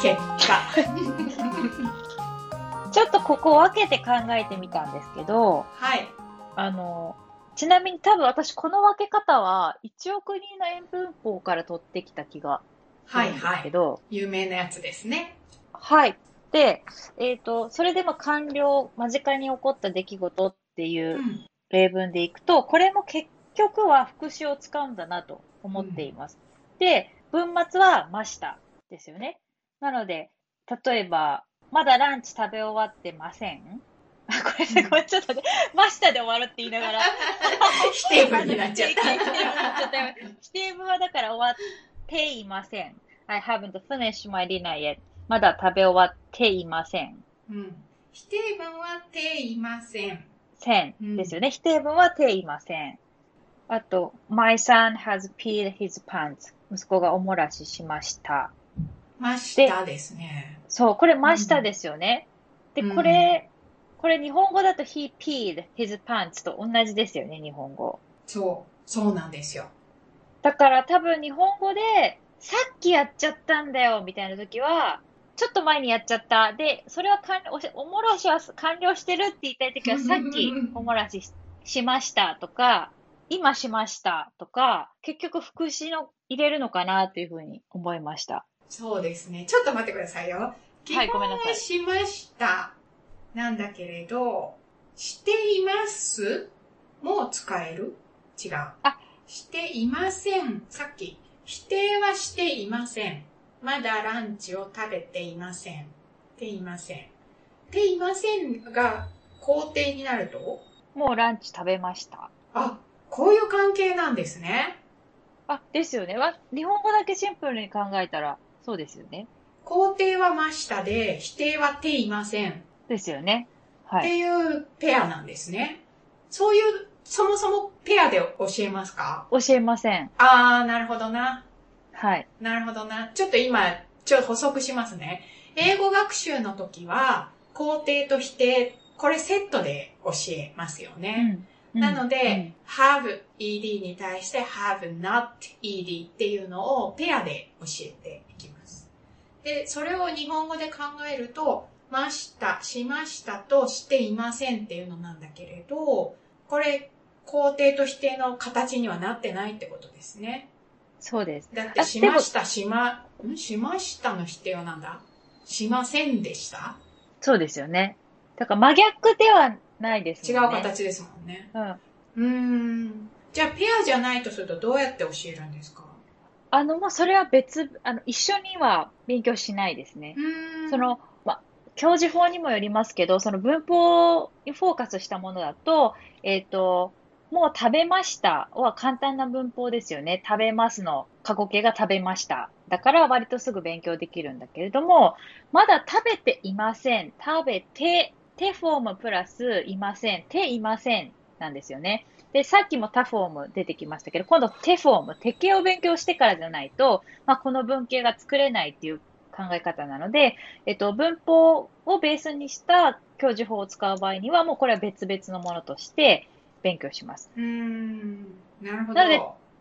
[0.00, 0.60] 結果。
[2.92, 6.08] ちょっとここ分けて考えてみたんですけど、はい。
[6.56, 7.16] あの、
[7.56, 12.62] ちなみに多分私この分け方は1億人の円文法から取ってきた気が
[13.06, 13.62] すはいるんですはい。
[13.64, 15.36] けど、有名なやつですね。
[15.72, 16.16] はい。
[16.52, 16.82] で、
[17.18, 26.38] えっ、と、それでも完了、間近に起こった出来事っていううん例文でいくと、これも結局は副詞を使うんだなと思っています。
[26.78, 29.40] で、文末はましたですよね。
[29.80, 30.30] なので、
[30.84, 33.80] 例えば、まだランチ食べ終わってません？
[34.28, 35.42] あ これすごい、ちょっとね、
[35.74, 37.00] ましたで終わるって言いながら、
[37.92, 39.20] 否定文になっちゃったよ
[40.40, 43.00] 否定文はだから終わっていません。
[43.28, 44.98] I haven't finished my dinner yet.
[45.28, 47.16] まだ食べ終わっていません。
[47.48, 47.54] た。
[47.54, 47.84] うん。
[48.12, 50.24] 否定文はていません。
[50.58, 51.50] せんうんですよね。
[51.50, 52.98] 否定文はていません。
[53.68, 56.54] あと、My son has peed his pants.
[56.72, 58.50] 息子がおもらししました。
[59.18, 60.60] ましたですね。
[60.68, 62.28] そう、これましたですよね。
[62.74, 63.50] で、うんこれ、
[63.98, 67.98] これ日本語だと he peed his pants と同じですよね、日本語。
[68.26, 68.72] そう。
[68.88, 69.66] そうなんですよ。
[70.42, 75.00] だから多分日本語で、さっきやっちゃったんだよ、みたいな時は、
[75.36, 76.52] ちょっと前にやっちゃった。
[76.52, 81.32] で、それは完了、おおもらしは完了してるって言いたい時は、さっき おもらしし
[81.64, 82.92] しましたとか、
[83.28, 88.46] 今しましたとか、結局副詞の入れるのかなというふうに思いました。
[88.68, 89.46] そうですね。
[89.46, 90.38] ちょっと待ってくださいよ。
[90.38, 90.54] は
[91.02, 92.72] いごめんなさい基本はしました。
[93.34, 94.54] なんだけれど、
[94.96, 96.48] しています？
[97.02, 97.96] も使える？
[98.42, 98.52] 違う。
[98.82, 100.62] あしていません。
[100.68, 103.24] さっき、否定はしていません。
[103.62, 105.82] まだランチを食べていません。
[105.82, 105.86] っ
[106.38, 106.98] ていません。
[106.98, 107.00] っ
[107.70, 109.08] ていませんが
[109.40, 110.62] 肯定になると、
[110.94, 112.30] もうランチ食べました。
[112.54, 112.78] あ、
[113.10, 114.78] こういう関係なんですね。
[115.48, 116.16] あ、ですよね。
[116.16, 119.28] わ日本語だけシンプルに考えたら、そうですよね。
[119.64, 122.62] 肯定はましたで、否定はていません。
[122.88, 123.46] ですよね。
[123.84, 124.08] はい。
[124.08, 125.84] っていうペアなんですね。
[126.30, 129.28] そういう、そもそもペアで教えますか？
[129.30, 130.10] 教えません。
[130.18, 131.44] あー、なるほどな。
[131.92, 132.26] はい。
[132.40, 133.12] なるほどな。
[133.14, 133.60] ちょっと今、
[134.04, 135.22] ちょっと補足しますね。
[135.54, 141.38] 英語学習の時は、肯定と否定、これセットで教えますよね。
[141.74, 145.28] うんなので、うん have ed に対して have not
[145.62, 148.55] ed っていうのをペアで教えていきます。
[149.46, 156.16] で、それを日本語で考えると、ました、しましたとしていませんっていうのなんだけれど、
[156.48, 156.90] これ、
[157.24, 160.48] 肯定と否定の形にはなってないってことですね。
[160.98, 161.48] そうです。
[161.54, 163.36] だって、あしました、しま、ん？
[163.36, 164.98] しましたの否定はなんだ？
[165.44, 166.74] しませんでした？
[167.20, 167.96] そうですよね。
[168.34, 170.58] だから真逆ではないです違もんね。
[170.58, 171.50] う形ですもんね。
[171.54, 171.70] うん。
[171.70, 173.08] うーん。
[173.32, 175.84] じゃあ、ペアじゃないとするとどうやって教えるんですか？
[176.56, 180.14] あの、まあ、それは別、あの、一緒には勉強しないですね。
[180.70, 181.44] その、まあ、
[181.74, 186.94] 教授法にもよりますけど、その文法にフォーカスしたものだと、えっと、
[187.30, 190.22] もう食べましたは簡単な文法ですよね。
[190.26, 192.50] 食べますの過去形が食べました。
[192.68, 195.14] だから割とすぐ勉強できるんだけれども、
[195.52, 197.12] まだ食べていません。
[197.22, 200.24] 食べて、てフォームプラスいません。
[200.30, 202.06] ていませんなんですよね。
[202.36, 208.98] で、さっきも他フォーム出てきましたけど、今度テフォーム、手形を勉強してからじゃないと、まあ、この文型が作れないっていう
[209.30, 210.36] 考え方なので、
[210.66, 216.28] えっと、文法をベースにした教授法を使う場合には、もうこれは別々のものとして
[216.62, 217.30] 勉強します。
[217.34, 218.26] うーん。
[218.60, 219.00] なるほど。
[219.00, 219.10] なの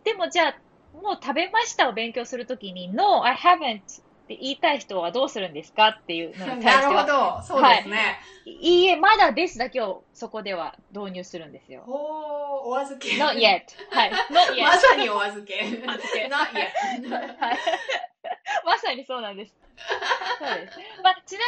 [0.04, 0.62] ででもじゃあ、
[0.92, 3.84] もう食べましたを勉強するときに、No, I haven't
[4.26, 7.48] って言いたい人はどうするんですかっていうのに対なるしては、ほど。
[7.48, 8.20] そうですね。
[8.46, 11.84] いいえ、まだですだけをそこでは導入するんですよ。
[11.88, 13.10] おー、お預け。
[13.12, 13.62] Not yet.
[13.92, 14.12] はい。
[14.12, 14.78] Not ま yet.
[14.80, 15.62] さにお預け。
[15.62, 15.78] 預
[16.12, 17.40] け Not yet.
[17.40, 17.60] はい。
[18.66, 19.54] まさにそうなんです。
[20.40, 20.78] そうです。
[21.04, 21.40] まあ、ちな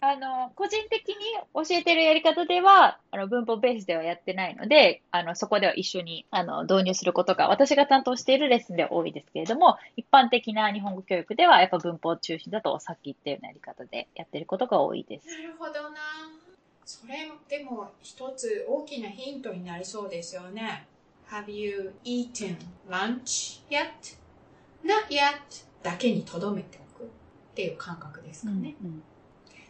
[0.00, 1.14] みに、あの、個人的に
[1.54, 15.28] 教えてるやり方では、あの、文法ベースではやってないので、あの、そこでは一緒に、あの、導入することが、私が担当しているレッスンでは多いですけれども、一般的な日本語教育では、やっぱ文法中心だと、さっき言ったようなやり方でやってることが多いです。
[15.28, 15.98] なるほどな。
[16.84, 20.86] それでも一つ大きなヒントになりそうですよね。
[21.30, 22.56] Have you eaten
[22.88, 24.18] lunch yet?
[24.84, 26.81] Not yet だけに留めて
[27.52, 28.74] っていう感覚ですかね。
[28.82, 29.02] うん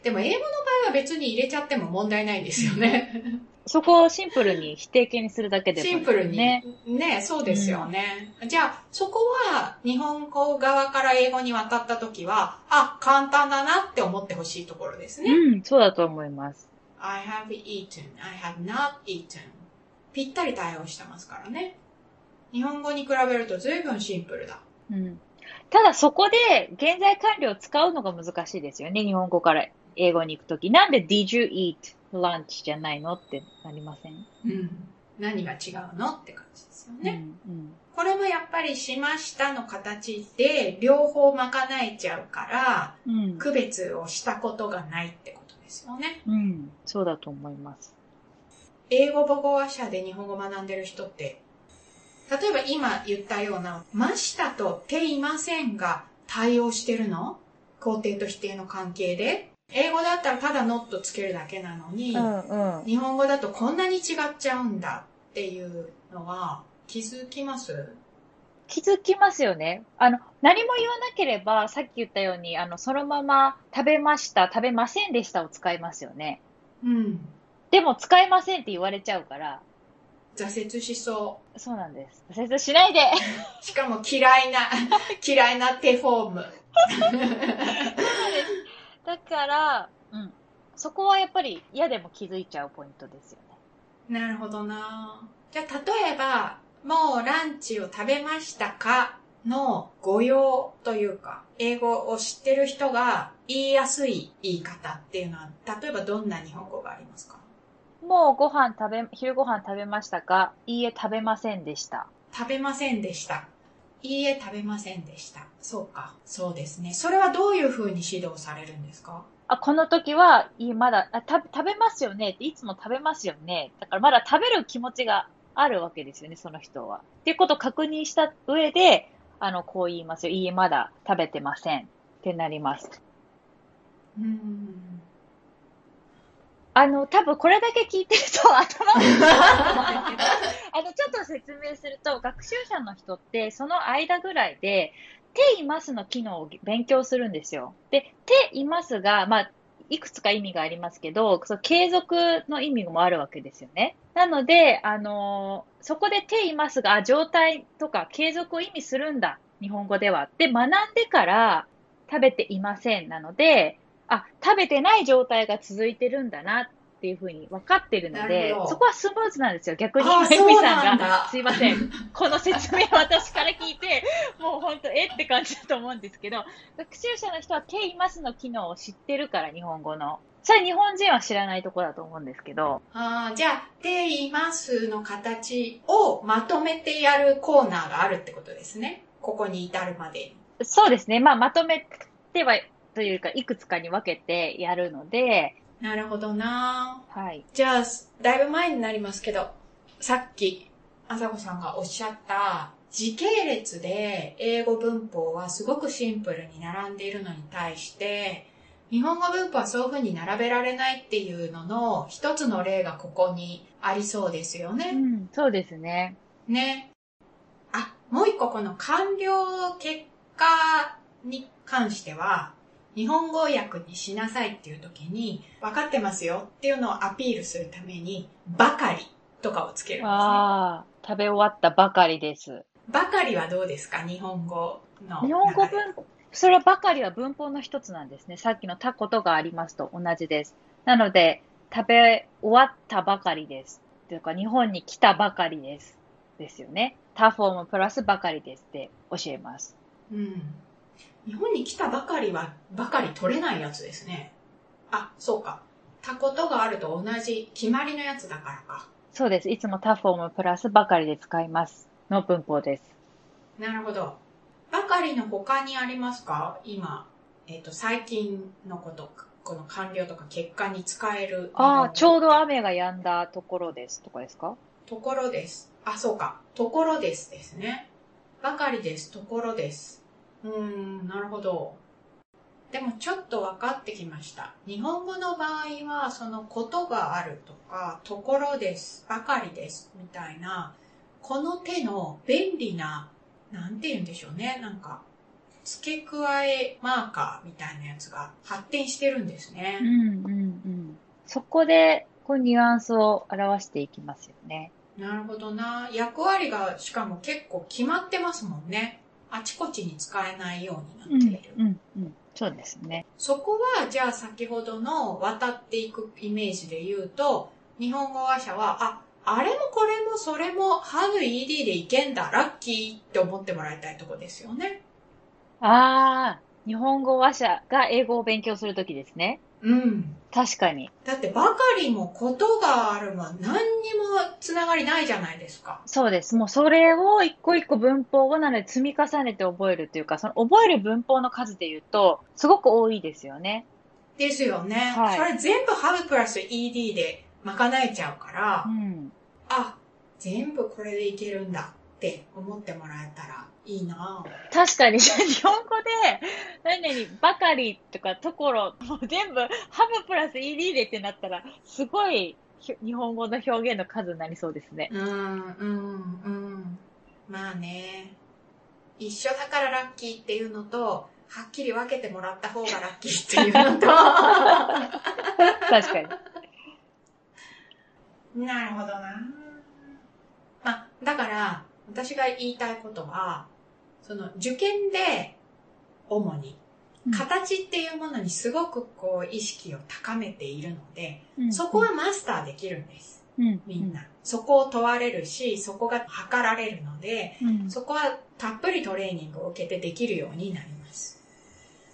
[0.02, 0.46] でも英語の場
[0.84, 3.40] 合は別に入れちゃっても問題ないんですよね。
[3.66, 6.36] そこをシンプルに否定形にするだけでもシンプルに。
[6.36, 6.64] ね。
[6.84, 7.22] ね。
[7.22, 8.34] そうですよね。
[8.48, 9.20] じゃあ、そこ
[9.52, 15.30] は日本語側から英語に渡った時は、あ、簡単だなって思ってほしいところですね。
[15.30, 16.68] うん、そうだと思います。
[16.98, 19.38] I have eaten, I have not eaten.
[20.12, 21.76] ぴったり対応してますからね。
[22.52, 24.58] 日本語に比べると随分シンプルだ。
[24.90, 25.20] うん。
[25.70, 29.02] ただそこで現在完了を使うのが難しいですよね。
[29.02, 29.66] 日本語から
[29.96, 30.70] 英語に行くとき。
[30.70, 31.76] なんで Did you eat
[32.12, 34.26] lunch じゃないのってなりません？
[34.44, 34.70] うん。
[35.18, 37.24] 何が違うのって感じですよね。
[37.46, 41.50] うんうんこれもやっぱりしましたの形で両方賄
[41.82, 43.38] えちゃうから、うん。
[43.38, 46.22] 区別をしたことがないってことですよね。
[46.26, 46.70] うん。
[46.86, 47.94] そうだと思います。
[48.88, 51.41] 英語母語話者で日本語を学んでる人って、
[52.40, 57.38] 例えば今言ったような、ましたとていませんが対応してるの？
[57.80, 59.50] 肯定と否定の関係で？
[59.70, 62.84] 英語だったらただ not つけるだけなのに、うんうん。
[62.86, 64.02] 日本語だとこんなに違っ
[64.38, 67.92] ちゃうんだっていうのは気づきます？
[68.68, 69.82] 気づきますよね。
[69.98, 76.40] あの、何も言わなければ、さっき言ったように、あの、そのまま食べました、食べませんでしたを使いますよね。
[76.82, 77.20] うん。
[77.70, 79.60] でも使えませんって言われちゃうから、
[80.36, 82.24] 挫折しそそうなんです。
[82.32, 83.00] 挫折しないで。
[83.00, 83.02] う。
[83.64, 84.60] しかも嫌いな、
[85.26, 86.46] 嫌いな手フォーム。
[89.04, 90.32] だから、うん。
[90.76, 94.18] そこはやっぱり嫌でも気づいちゃうポイントですよね。
[94.20, 95.20] なるほどな
[95.50, 99.18] じゃあ、例えば、もうランチを食べましたか？
[99.46, 105.48] の語用というか、英語を知ってる人が言いやすい言い方っていうのは、
[105.80, 107.36] 例えばどんな日本語がありますか？
[108.02, 110.54] もうご飯食べ、昼ご飯食べましたか？
[110.66, 112.10] いいえ、食べませんでした。
[112.36, 113.44] 食べませんでした。
[114.02, 115.40] いいえ、食べませんでした。
[115.60, 116.12] そうか。
[116.24, 116.92] そうですね。
[116.94, 119.24] それはどういう風に指導されるんですか？
[119.46, 123.72] あ、この時は、いい、まだ、あ、た、食べますよねって、いつも食べますよね。
[123.80, 126.98] だからまだ食べる気持ちがあるわけですよね、その人は。
[126.98, 129.06] っていうことを確認した上で、
[129.38, 130.32] あの、こう言いますよ。
[130.32, 131.80] いいえ、まだ食べてません。
[131.82, 131.84] っ
[132.22, 132.88] てなります。
[134.16, 135.01] うーん。
[136.74, 139.24] あの、多分これだけ聞いてると 頭がいいと
[139.72, 140.22] 思うけど、
[140.72, 144.92] あの、ちょっと説明すると、学習者の人って、その間ぐらいで、
[145.34, 147.74] ていますの機能を勉強するんですよ。
[147.90, 149.50] で、ていますが、まあ、
[149.88, 152.16] いくつか意味がありますけど、その継続
[152.48, 153.96] の意味もあるわけですよね。
[154.14, 160.30] なので、あのそこでていますが、状態とか継続を意味するんだ、日本語では。
[160.38, 161.66] で、学んでから
[162.10, 166.68] 食べていませんなので、あ、食べてない状態が続いてるんだなっ
[167.02, 169.74] ていうふうに分かってるのなでそこはスムーズなんですよ。
[169.74, 171.90] 逆に、あまゆみさんがんだ、すいません。
[172.12, 174.04] この説明を私から聞いて、
[174.38, 175.08] もう本当、え？
[175.12, 176.44] って感じだと思うんですけど、
[176.76, 180.20] 学習者の人はていますの機能を知ってるから、日本語の。
[180.44, 189.04] それ日本人は知らないところだと思うんですけど、あーじゃあ、ていますの形をまとめてやるコーナーがあるってことですね。
[189.20, 190.36] ここに至るまでに。
[190.62, 191.20] そうですね。
[191.20, 191.86] まあ、まとめ
[192.32, 192.54] ては、
[192.94, 197.44] というか、いくつかに分けてやるので、なるほどなはい。
[197.52, 197.84] じゃあ、
[198.22, 199.50] だいぶ前になりますけど、
[199.98, 200.70] さっき、
[201.08, 208.46] あさこさんがおっしゃった、時系列で英語文法はすごくシンプルに並んでいるのに対して、
[208.90, 214.90] 日本語文法はそういうふうに並べられないっていうのの一つの例がここにありそうですよね。
[214.94, 216.16] うん、そうですね。
[216.46, 216.92] ね。
[217.72, 220.02] あ、もう一個この完了結
[220.36, 222.52] 果に関しては、
[222.94, 229.06] 日本語訳にしなさいっていう時に、分かってますよっていうのをアピールするために、ばかり
[229.40, 230.08] とかをつけるんですね。
[230.08, 232.64] ああ、食べ終わったばかりです。
[232.88, 234.06] ばかりはどうですか？
[234.06, 235.20] 日本語の。
[235.20, 235.94] 日本語文、
[236.32, 238.36] それはばかりは文法の一つなんですね。
[238.36, 240.54] さっきのたことがありますと同じです。
[240.84, 241.42] なので、
[241.74, 243.80] 食べ終わったばかりです。
[244.08, 245.98] というか、日本に来たばかりです。
[246.38, 246.96] ですよね。
[247.14, 249.76] 他フォームプラスばかりですって教えます。
[250.12, 250.42] うん。
[251.26, 254.32] 日本に来たばかりは、ばかり取れないやつですね。
[254.90, 255.62] あ、そうか。
[256.02, 258.88] たことがあると同じ決まりのやつだからか。
[259.12, 259.48] そうです。
[259.48, 261.88] いつも他フォームプラスばかりで使います。
[262.10, 262.82] の文法です。
[263.58, 264.16] なるほど。
[264.72, 266.58] ばかりの他にありますか？
[266.64, 267.08] 今、
[267.46, 269.12] えっ、と、最近のこと、
[269.44, 271.52] この完了とか結果に使える。
[271.54, 272.58] ああ、ちょうど雨。
[272.58, 274.56] 雨が止んだところですとかですか？
[274.86, 275.70] ところです。
[275.84, 276.40] あ、そうか。
[276.54, 277.88] ところですですね。
[278.42, 279.12] ばかりです。
[279.12, 280.01] ところです。
[280.44, 280.60] うー
[281.04, 281.76] ん、なるほど。
[282.70, 284.54] でもちょっと分かってきました。
[284.66, 290.74] 日本語の場合は、そのことがあるとか、ところです、ばかりです、みたいな、
[291.20, 293.10] この手の便利な、
[293.50, 294.58] なんて言うんでしょうね。
[294.62, 295.02] なんか、
[295.64, 299.78] 付け加えマーカーみたいなやつが発展してるんですね。
[299.80, 300.98] うんうんうん。
[301.26, 304.72] そこで、こうニュアンスを表していきますよね。
[304.96, 305.90] なるほどな。
[305.92, 309.01] 役割がしかも結構決まってますもんね。
[309.32, 311.54] あちこちに使えないようになっている。
[311.56, 312.12] うんうん。
[312.34, 313.06] そうですね。
[313.16, 324.82] そこは、じゃあ先ほどの渡っていくイメージで言うと、日本語話者は、あ、あれもこれもそれも have ed でいけんだ、ラッキーって思ってもらいたいとこですよね。
[325.60, 329.40] ああ、日本語話者が英語を勉強するときですね。
[329.62, 330.16] うん。
[330.32, 330.90] 確かに。
[331.04, 333.58] だってばかりもことがあるもん何に
[333.94, 335.82] もつながりないじゃないですか。
[335.86, 336.36] そうです。
[336.36, 343.66] もうそれを一個一個文法をなので積み重ねて覚えるというか、その覚える文法の数で言うと、すごく多いですよね。
[344.16, 344.76] ですよね。
[344.96, 349.12] はいそれ全部 have プラス ed で賄えちゃうから、うん。
[349.48, 349.76] あ、
[350.18, 356.20] 全部これでいけるんだって思ってもらえたらいいなぁ確かに、 日本語で、
[356.64, 359.40] 何々、ばかりとか、ところ、もう全部、
[359.70, 364.88] ハブプラス ED でってなったら、すごい、ひ日本語の表現の数になりそうですね。
[364.90, 366.78] うん、うん、うん。
[367.28, 368.12] まあね。
[368.98, 373.86] 一緒だからラッキーっていうのと、はっきり分けてもらった方がラッキーっていうのと、
[375.70, 376.00] 確か
[378.34, 378.46] に。
[378.46, 379.22] なるほどな。
[380.64, 383.46] まあ、だから、私が言いたいことは、
[384.02, 385.36] その受験で、
[386.08, 386.56] 主に、
[387.16, 393.24] 形っていうものにすごくこう意識を高めているので、うんそこはマスターできるんです。
[393.38, 394.06] うん、みんな。
[394.22, 397.70] そこを問われるし、そこが測られるので、うん。
[397.70, 401.20] そこはたっぷりトレーニングを受けてできるようになります。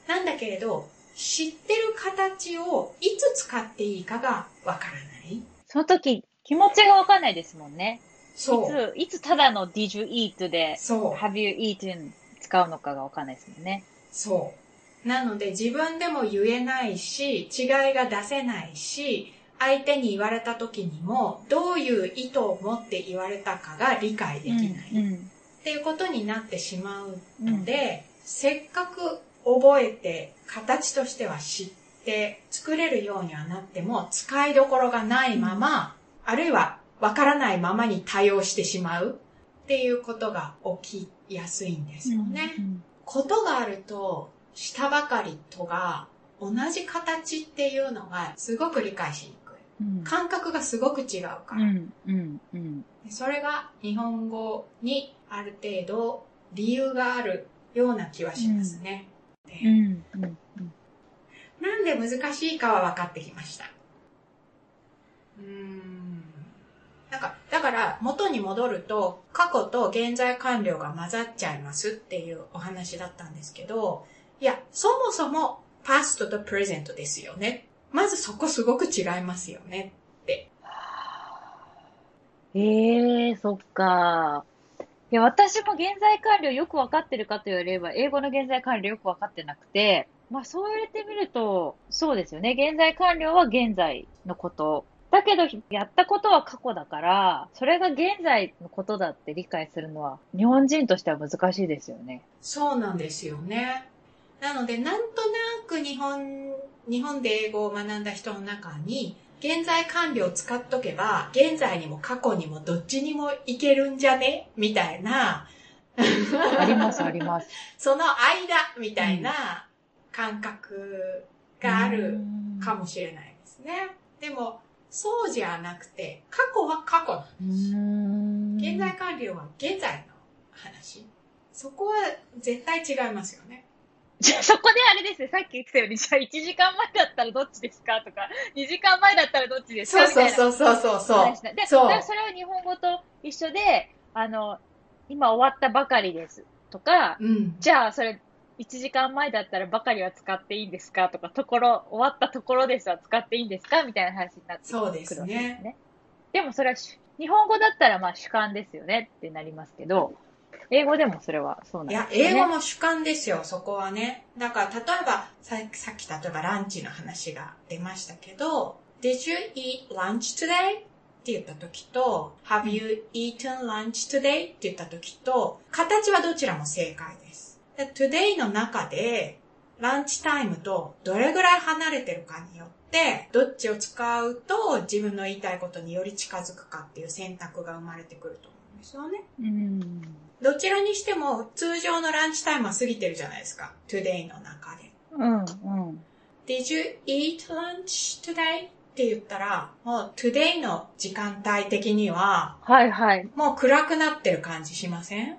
[0.07, 5.43] なんだけれど、知ってる形をいつ使っていいかがわからない。
[5.67, 8.01] その時、気持ちがわかんないですもんね。
[8.39, 8.95] そう。
[8.95, 11.13] いつ、いつただの Did you eat で、そう。
[11.15, 13.83] Have you eaten 使うのかがわかんないですもんね。
[14.13, 14.55] そ
[15.05, 15.09] う。
[15.09, 24.91] なので自分でも言えないし、違いが出せないし、相手に言われた時にも、どういう意図を持って言われたかが理解できない。
[24.95, 25.15] うん。
[25.15, 25.19] っ
[25.65, 31.69] ていうことになってしまうので、せっかく覚えて、形としては知っ
[32.05, 39.21] て、作れるようにはなっても、使いどころがないまま、あるいはわからないままに対応してしまう
[39.65, 42.55] っていうことが起きやすいんですよね。
[42.59, 49.55] うんことがあると、下ばかりとが、同じ形っていうのがすごく理解しにくい。
[49.81, 50.05] うん。
[50.05, 51.63] 感覚がすごく違うから。
[51.63, 51.93] うん。
[52.07, 52.41] うん。
[52.53, 52.85] うん。
[53.09, 59.09] それが日本語にある程度理由があるような気はしますね。
[59.47, 60.05] でうん。
[60.13, 60.39] うん。
[61.63, 63.65] なんで難しいかは分かってきました。
[65.39, 65.98] うーん。
[67.11, 74.07] なんか、だから元に戻ると過去と現在完了が混ざっちゃいますっていうお話だったんですけど、
[74.41, 77.67] いや、そもそも past と present ですよね。
[77.91, 80.51] まずそこすごく違いますよねって。
[82.55, 84.45] ええそっか。
[85.11, 92.55] いや、私も現在完了よくわかってるかと言われれば、英語の現在完了よくわかってなくて、まあそう言われてみると、そうですよね。
[92.59, 94.85] 現在完了は現在のこと。
[95.11, 102.23] だけど、やったことは過去だから、それが現在のことだって理解するのは、日本人としては難しいですよね。
[102.43, 103.89] そうなんですよね。
[104.41, 105.09] なので、なんとな
[105.67, 106.53] く日本、
[106.89, 114.51] 日本で英語を学んだ人の中に、現在完了を使っとけば、現在にも過去にもどっちにもいけるんじゃね？
[114.57, 115.49] みたいな、
[115.97, 117.49] あります、あります。
[117.79, 119.67] その間みたいな
[120.13, 121.25] 感覚
[121.61, 122.21] がある
[122.63, 123.97] かもしれないですね。
[124.21, 127.73] でも、そうじゃなくて、過去は過去なんです。
[127.73, 128.57] うーん。
[128.57, 130.15] 現在完了は現在の
[130.51, 131.07] 話。
[131.53, 131.95] そこは
[132.39, 133.67] 絶対違いますよね。
[134.21, 144.59] じゃあそこであれですね、さっき言ってたように、じゃあ1時間前だったらどっちですかとか、2時間前だったらどっちですそうかみたいうなそそうそうそうそうで、そそれは日本語と一緒で、あの、
[145.09, 147.57] 今終わったばかりですとか、うん。
[147.61, 148.21] じゃあそれ
[148.59, 155.77] 1時間前だったらばかりは使っていいんですかとか、ところ、終わったところですは使っていいんですかみたいな話になってくるわけそうですねですね。
[156.33, 160.13] でもそれはし、日本語だったらまあ主観ですよねってなりますけど、
[160.71, 162.31] 英語でもそれはそうなんいや、ですよね。
[162.31, 164.27] 英語も主観ですよ、そこはね。
[164.37, 170.81] だから、例えば、ささっき例えばランチの話が出ましたけど、Did you eat lunch today?
[170.81, 170.83] っ
[171.25, 174.49] て言った時と、Have you eaten lunch today?
[174.49, 177.48] って言った時と、形はどちらも正解です。
[177.79, 179.39] で today の中で、
[179.79, 189.23] ランチタイムとどれぐらい離れてるかによって、どっちを使うと自分の言いたいことにより近づくかっていう選択が生まれてくると思うんですよね。
[189.41, 190.03] うん。
[190.43, 193.73] どちらにしても通常のランチタイムは過ぎてるじゃないですか。
[193.87, 194.91] today の中で。
[195.13, 196.05] うん、うん。
[196.47, 198.67] Did you eat lunch today?
[198.67, 203.29] って言ったら、もう today の時間帯的には、はいはい。
[203.37, 205.37] もう暗くなってる感じしません？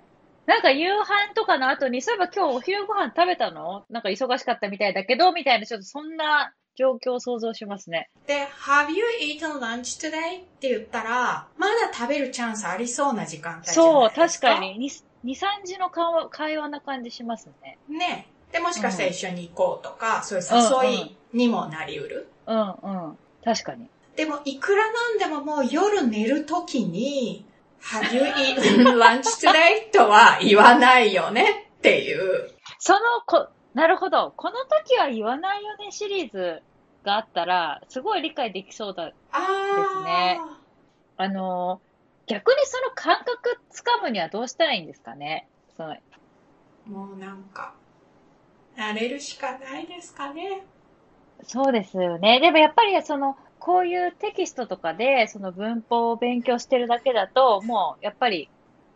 [0.50, 3.86] なんか夕飯とかの後に、そういえば今日お昼ご飯食べたの？
[3.92, 8.10] なんか忙しかったみたいだけど、みたいな、ちょっとそんな状況を想像しますね。
[8.26, 10.40] で、Have you eaten lunch today?
[10.42, 14.10] って言ったら、まだ食べるチャンスありそうな時間帯じゃなそう。
[14.10, 14.80] 確かに。
[14.80, 14.90] に
[15.24, 17.78] 2、3時の会話会話な感じしますね。
[17.88, 18.26] ね。
[18.52, 20.46] で、もしかしたら一緒に行こうとか、そういう
[20.90, 22.28] 誘いにもなりうる？
[22.48, 22.64] うんう
[23.12, 23.18] ん。
[23.46, 23.88] 確かに。
[24.16, 27.46] でも、いくらなんでももう夜寝るときに、
[27.82, 29.90] Have you eaten lunch today?
[29.92, 32.52] とは言わないよねっていう。
[32.80, 34.34] そのこ、なるほど。
[34.36, 36.62] この時は言わないよねシリーズ
[37.04, 39.06] があったら、すごい理解できそうだ。
[39.08, 40.40] ですね
[41.18, 41.82] あの、
[42.28, 45.48] 逆にその感覚つかむにはどうしたらいいんですかね？
[45.76, 45.96] その、
[46.86, 47.74] もうなんか、
[48.78, 50.64] 慣れるしかないですかね。
[51.44, 52.40] そうですよね。
[52.40, 58.52] でもやっぱりその、こういうテキストとかで、その文法を勉強してるだけだと、もうやっぱり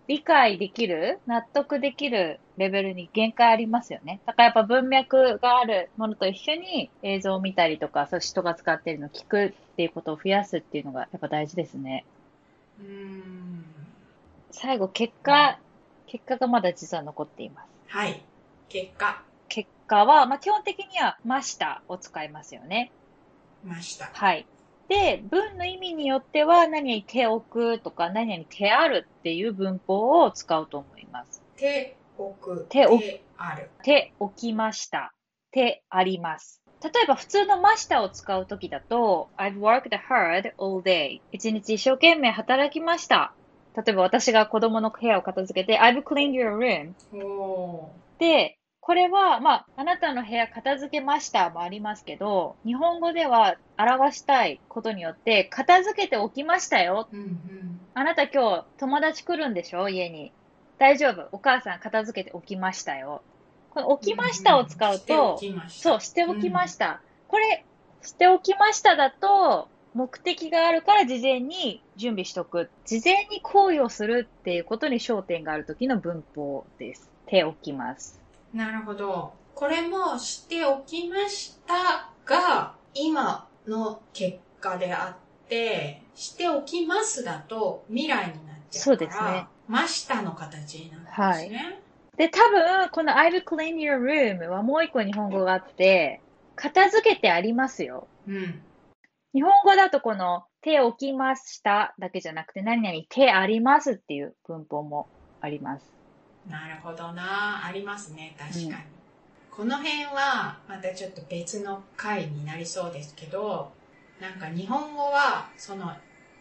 [0.07, 4.21] 理解できる、納得できるレベルに限界ありますよね。
[4.25, 12.05] だからやっぱ文脈があるものと一緒に映像を見たりとか、そう人が使ってるのを聞くっていうことを増やすっていうのがやっぱ大事ですね。
[12.79, 13.53] うーん。
[14.51, 15.59] 最後、結果、
[16.05, 17.67] 結果がまだ実は残っています。
[17.87, 18.23] はい。
[18.69, 22.91] 結果、結果は、まあ、基本的には、ましたを使いますよね。
[23.63, 24.05] ました。
[24.13, 24.45] はい。
[24.87, 31.41] で、文の意味によっては、何々手置くとか、何々手あるっていう文法を使うと思います。
[31.57, 32.65] 手置く。
[32.69, 33.69] 手置くある。
[33.83, 35.13] 手置きました。
[35.51, 36.61] 手あります。
[36.83, 41.21] 例えば普通のましたを使うときだと、I've worked hard all day.
[41.31, 43.33] 一日一生懸命働きました。
[43.75, 46.93] 例えば私が子供の部屋を片付けて、I've cleaned your room.
[47.23, 57.07] おで、これは、まあ、あなたの部屋片付けましたもありますけど、日本語では表したいことによって、片付けておきましたよ。
[57.13, 57.15] ー。
[57.15, 57.79] うんうん。
[57.93, 59.87] あなた今日友達来るんでしょ？
[59.87, 60.33] 家に。
[60.79, 61.29] 大丈夫？
[61.31, 63.21] お母さん片付けておきましたよ。
[63.69, 66.99] この置きましたを使うとお、きましたそう、しておきました。
[67.29, 67.63] これ、
[68.01, 72.69] しておきましただと、目的があるから事前に準備しとく。
[72.83, 77.09] 事前に行為をするっていうことに焦点がある時の文法です。
[77.27, 78.22] 手置きます。
[78.53, 79.33] なるほど。
[79.55, 91.79] これもしておきましたが、今の結果であって、しておきますだと未来になっちゃうから、そうですねましたの形になるんですね。
[92.17, 96.21] で、多分、この I've cleaned your room はもう一個日本語があって、
[96.55, 98.07] 片付けてありますよ。
[98.27, 98.61] うん。
[99.33, 105.07] 日本語だとこの手置きましただけじゃなくて何々手ありますっていう文法も
[105.41, 105.92] あります。
[106.49, 107.65] なるほどな。
[107.65, 108.35] ありますね。
[108.37, 108.67] 確かに。
[108.67, 108.93] うん
[109.55, 113.71] この辺は、またちょっと別の回になりそうですけど、
[114.19, 115.93] なんか日本語は、その、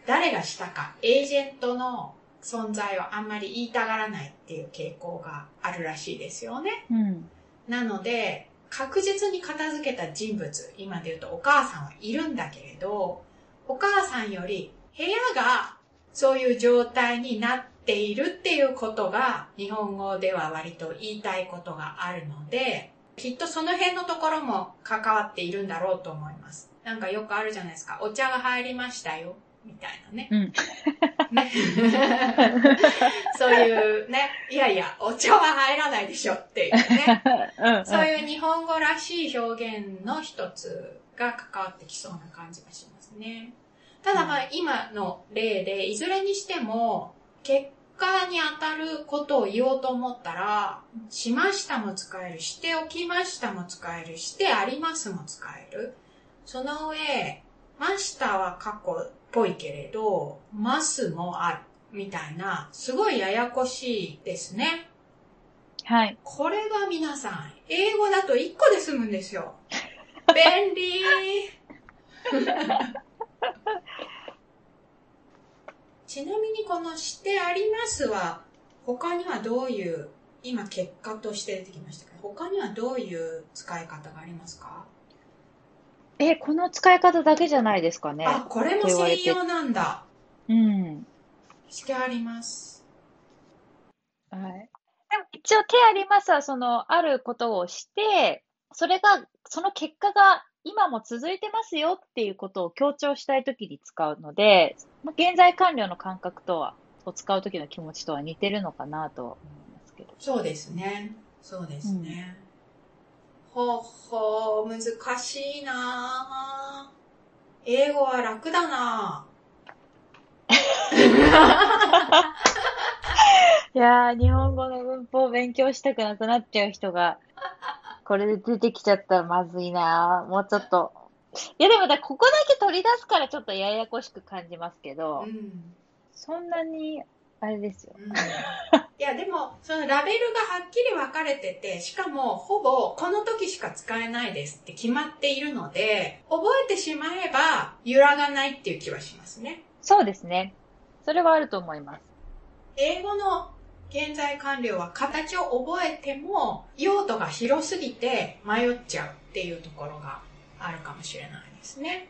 [0.07, 6.87] 誰がしたか、エージェントの存在をあんまり言いたがらないっていう傾向があるらしいですよね。
[6.89, 7.29] うん。
[7.67, 13.21] なので、確実に片付けた人物、今で言うとお母さんはいるんだけれど、
[13.67, 15.77] お母さんより部屋が
[16.11, 26.71] そういう状態になっているっていうことが日本語では割と言いたいことがあるので、きっとその辺のところも関わっているんだろうと思います。
[26.83, 27.99] なんかよくあるじゃないですか。
[28.01, 29.35] お茶が入りましたよ。
[29.65, 30.27] みたいなね。
[30.31, 30.53] うん。
[31.31, 31.51] ね
[33.37, 37.23] そういうね、いやいや、お茶は入らないでしょっていうね。
[37.57, 37.85] うん。
[37.85, 43.53] そういう日本語らしい表現の一つが関わってきそうな感じがしますね。
[44.01, 55.93] ただまあ今の例で、いずれにしても結果に当たることを言おうと思ったら、しましたも使える、しておきましたも使える、してありますも使える。
[56.45, 57.43] その上、
[57.79, 61.59] ましたは過去っぽいけれど、ますもある。
[61.91, 64.89] みたいな、すごいややこしいですね。
[65.83, 66.17] はい。
[66.23, 69.53] これが皆さん、英語だと1個で済むんですよ。
[70.33, 71.03] 便利
[76.13, 78.43] ちなみにこのしてありますは、
[78.85, 80.09] 他にはどういう、
[80.43, 84.85] 今結果として出てきましたけど、他にはどういう使い方がありますか？
[86.19, 88.27] え、この使い方だけじゃないですかね。
[88.27, 90.03] あ、これも専用なんだ。
[90.47, 91.03] うん。
[91.71, 92.85] してあります。
[94.29, 94.41] はい。
[95.09, 110.13] でも一応手ありますは、その、あることをして、それが、その結果が今も続いてますよっていうことを強調したいときに使うので、まあ、現在完了の感覚とは、を使うときの気持ちとは似てるのかなとは思いますけど。
[110.17, 111.15] そうですね。
[111.41, 112.37] そうですね。
[113.53, 114.81] ほうほう、難
[115.19, 117.03] しいなぁ
[117.65, 119.25] 英語は楽だな
[123.75, 127.19] いやー、日本語の文法を勉強したくなくなっちゃう人が、
[128.05, 131.02] これで出てきちゃったらまずいなーもうちょっと。
[131.57, 135.75] いやでもだ、ここだけ取り出すからちょっとややこしく感じますけど、うん。
[136.13, 137.01] そんなに、
[137.39, 137.93] あれですよ。
[137.97, 138.13] うん
[138.99, 149.63] いや、でも、そのラベルがはっきり分かれてて、しかも、ほぼ、この時しか使えないですって決まっているので、覚えてしまえば、揺らがないっていう気はしますね。
[149.81, 150.55] そうですね。
[151.03, 152.01] それはあると思います。
[152.77, 153.49] 英語の
[153.89, 160.21] 現在完了は形を覚えても、用途が広すぎて迷っちゃうっていうところが
[160.65, 162.07] あるかもしれないですね。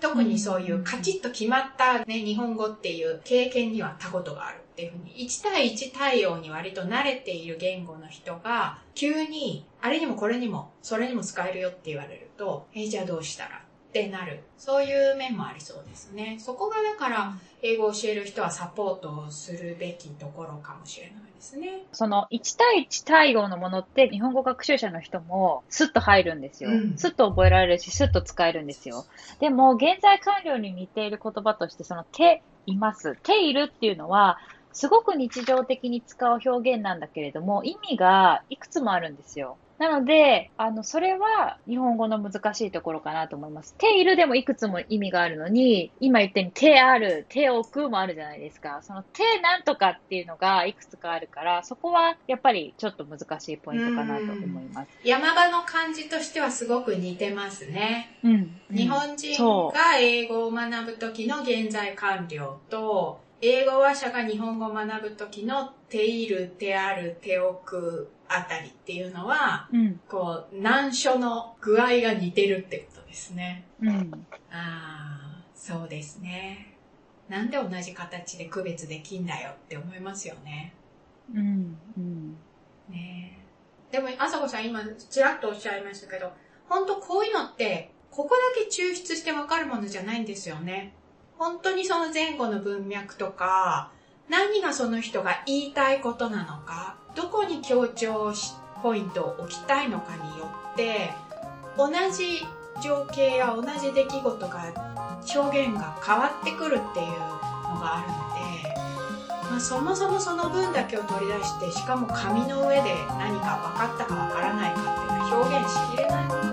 [0.00, 13.62] 特にそういうカチッと決まったね、日本語っていう経験にはたことがあるっていうふうに、1対1対応に割と慣れている言語の人が、急に、あれにもこれにも、それにも使えるよって言われると、え、じゃあどうしたら？
[13.90, 14.50] ってなる。
[14.56, 16.38] そういう面もありそうですね。
[16.40, 21.86] そこがだから、英語を教える人はサポートをするべきところかもしれないですね。
[21.92, 26.70] その1対1対応のものって日本語学習者の人もスッと入るんですよ。
[26.70, 29.06] うんスッと覚えられるし、スッと使えるんですよ。
[29.40, 33.16] でも、現在完了に似ている言葉として、その手います。
[33.22, 34.36] 手いるっていうのは、
[34.72, 39.58] すごく日常的に使う表現なんだけれども、意味がいくつもあるんですよ。
[39.80, 43.74] なので、あの、それは日本語の難しいところかなと思います。
[43.78, 48.80] 手いるでもいくつも意味があるのに、今言ったように手ある、手置くもあるじゃないですか。
[48.82, 54.90] その手なんとかっていうのがいくつかあるから、そこはやっぱりちょっと難しいポイントかなと思います。
[55.02, 58.18] 山場の漢字としてはすごく似てますね。
[58.22, 58.60] うん。
[58.70, 69.76] 日本人そが英語を学ぶ時の現在完了と、英語話者が日本語を学ぶ時の手いる、手ある、手置くあたりっていうのは、う。
[69.76, 70.00] うん。
[70.08, 73.66] こう、難所の具合が似てるってことですね。
[73.80, 74.26] うん。
[74.50, 76.76] ああ、そうですね。
[77.28, 80.74] なんで同じ形で区別できんだよって思いますよね。
[81.32, 81.78] うん。
[81.96, 82.36] うん。
[82.88, 83.38] ね
[83.90, 86.32] えでも、あさこさん今、ちらっとおっしゃいましたけど、
[86.68, 90.94] 本当こういうのって、ここだけ抽出してわかるものじゃないんですよね。
[91.38, 93.92] 本当にその前後の文脈とか、
[94.28, 101.12] 何がその人が言いたいことなのか、どこに強調しポイントを置きたいのかによって、
[101.76, 102.46] 同じ
[102.82, 104.64] 情景や同じ出来事が、
[105.34, 108.14] 表現が変わってくるっていうのがあるの
[108.64, 108.80] で、
[109.50, 116.49] まあ、そもそもその分だけを取り出してしかも紙の上で何か分かったか分からないかっていうのは表現しきれないもの